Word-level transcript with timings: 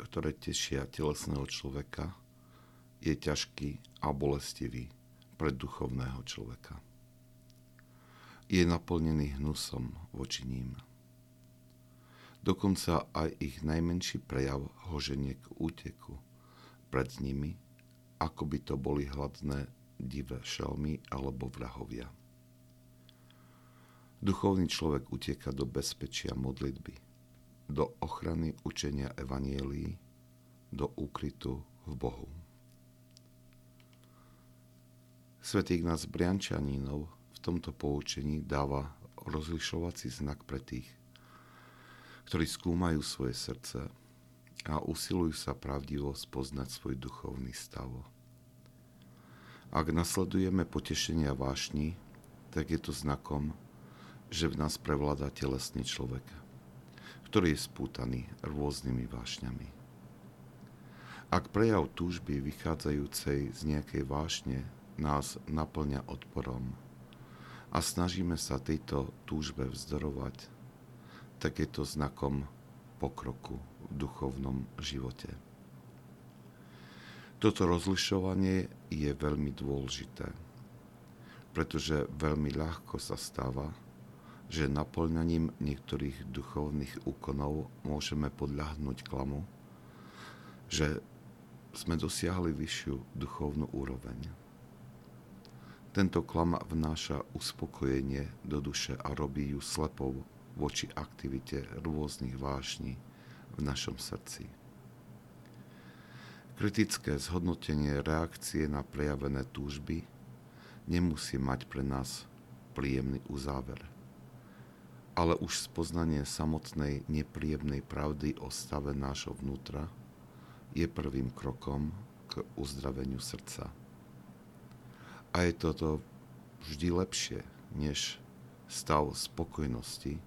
ktoré 0.00 0.32
tešia 0.32 0.88
telesného 0.88 1.44
človeka, 1.44 2.16
je 3.04 3.12
ťažký 3.16 3.80
a 4.04 4.12
bolestivý 4.12 4.88
pre 5.36 5.52
duchovného 5.52 6.20
človeka. 6.24 6.76
Je 8.50 8.64
naplnený 8.64 9.40
hnusom 9.40 9.92
voči 10.12 10.44
ním. 10.44 10.76
Dokonca 12.40 13.08
aj 13.12 13.36
ich 13.40 13.60
najmenší 13.60 14.24
prejav 14.24 14.64
hoženie 14.88 15.36
k 15.36 15.46
úteku 15.60 16.16
pred 16.88 17.08
nimi, 17.20 17.56
ako 18.20 18.48
by 18.48 18.58
to 18.64 18.74
boli 18.80 19.04
hladné 19.08 19.68
divé 20.00 20.40
šelmy 20.40 21.00
alebo 21.12 21.52
vrahovia. 21.52 22.08
Duchovný 24.20 24.68
človek 24.68 25.08
utieka 25.12 25.52
do 25.52 25.64
bezpečia 25.64 26.36
modlitby– 26.36 26.96
do 27.70 27.86
ochrany 28.02 28.54
učenia 28.66 29.14
Evanielii, 29.14 29.94
do 30.74 30.90
úkrytu 30.98 31.62
v 31.86 31.92
Bohu. 31.94 32.28
Svetý 35.40 35.78
Ignác 35.80 36.04
Briančanínov 36.10 37.08
v 37.08 37.38
tomto 37.38 37.72
poučení 37.72 38.42
dáva 38.42 38.92
rozlišovací 39.24 40.10
znak 40.10 40.42
pre 40.44 40.60
tých, 40.60 40.86
ktorí 42.28 42.44
skúmajú 42.44 43.00
svoje 43.00 43.34
srdce 43.38 43.88
a 44.68 44.82
usilujú 44.84 45.32
sa 45.32 45.56
pravdivo 45.56 46.12
spoznať 46.12 46.68
svoj 46.68 46.94
duchovný 47.00 47.54
stav. 47.56 47.88
Ak 49.70 49.94
nasledujeme 49.94 50.66
potešenia 50.66 51.32
vášni, 51.32 51.94
tak 52.50 52.74
je 52.74 52.78
to 52.82 52.90
znakom, 52.90 53.54
že 54.28 54.50
v 54.50 54.58
nás 54.58 54.74
prevláda 54.76 55.30
telesný 55.30 55.86
človek– 55.86 56.26
ktorý 57.30 57.54
je 57.54 57.62
spútaný 57.62 58.20
rôznymi 58.42 59.06
vášňami. 59.06 59.68
Ak 61.30 61.54
prejav 61.54 61.86
túžby 61.94 62.42
vychádzajúcej 62.42 63.54
z 63.54 63.60
nejakej 63.70 64.02
vášne 64.02 64.66
nás 64.98 65.38
naplňa 65.46 66.10
odporom 66.10 66.74
a 67.70 67.78
snažíme 67.78 68.34
sa 68.34 68.58
tejto 68.58 69.14
túžbe 69.30 69.62
vzdorovať, 69.70 70.50
tak 71.38 71.62
je 71.62 71.70
to 71.70 71.86
znakom 71.86 72.50
pokroku 72.98 73.62
v 73.86 73.94
duchovnom 73.94 74.66
živote. 74.82 75.30
Toto 77.38 77.62
rozlišovanie 77.62 78.90
je 78.90 79.10
veľmi 79.14 79.54
dôležité, 79.54 80.26
pretože 81.54 82.10
veľmi 82.10 82.50
ľahko 82.58 82.98
sa 82.98 83.14
stáva, 83.14 83.70
že 84.50 84.66
naplňaním 84.66 85.54
niektorých 85.62 86.26
duchovných 86.26 87.06
úkonov 87.06 87.70
môžeme 87.86 88.34
podľahnúť 88.34 89.06
klamu, 89.06 89.46
že 90.66 90.98
sme 91.70 91.94
dosiahli 91.94 92.50
vyššiu 92.50 93.14
duchovnú 93.14 93.70
úroveň. 93.70 94.26
Tento 95.94 96.26
klam 96.26 96.58
vnáša 96.58 97.22
uspokojenie 97.30 98.26
do 98.42 98.58
duše 98.58 98.98
a 98.98 99.14
robí 99.14 99.54
ju 99.54 99.62
slepou 99.62 100.18
voči 100.58 100.90
aktivite 100.98 101.62
rôznych 101.86 102.34
vášní 102.34 102.98
v 103.54 103.58
našom 103.62 104.02
srdci. 104.02 104.50
Kritické 106.58 107.16
zhodnotenie 107.22 108.02
reakcie 108.02 108.66
na 108.66 108.82
prejavené 108.82 109.46
túžby 109.54 110.02
nemusí 110.90 111.38
mať 111.38 111.70
pre 111.70 111.86
nás 111.86 112.26
príjemný 112.74 113.22
uzáver 113.30 113.99
ale 115.18 115.34
už 115.38 115.70
spoznanie 115.70 116.22
samotnej 116.22 117.02
nepríjemnej 117.10 117.82
pravdy 117.82 118.38
o 118.38 118.48
stave 118.48 118.94
nášho 118.94 119.34
vnútra 119.38 119.90
je 120.74 120.86
prvým 120.86 121.34
krokom 121.34 121.90
k 122.30 122.46
uzdraveniu 122.54 123.18
srdca. 123.18 123.70
A 125.34 125.36
je 125.46 125.52
toto 125.54 125.98
vždy 126.66 126.94
lepšie 126.94 127.40
než 127.74 128.18
stav 128.70 129.10
spokojnosti, 129.14 130.18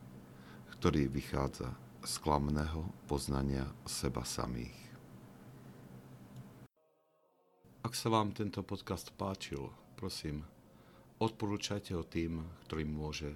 ktorý 0.76 1.08
vychádza 1.08 1.72
z 2.04 2.14
klamného 2.20 2.84
poznania 3.08 3.64
seba 3.88 4.28
samých. 4.28 4.76
Ak 7.84 7.96
sa 7.96 8.12
vám 8.12 8.36
tento 8.36 8.64
podcast 8.64 9.12
páčil, 9.16 9.72
prosím, 9.96 10.44
odporúčajte 11.20 11.96
ho 11.96 12.04
tým, 12.04 12.44
ktorým 12.68 12.92
môže 12.92 13.36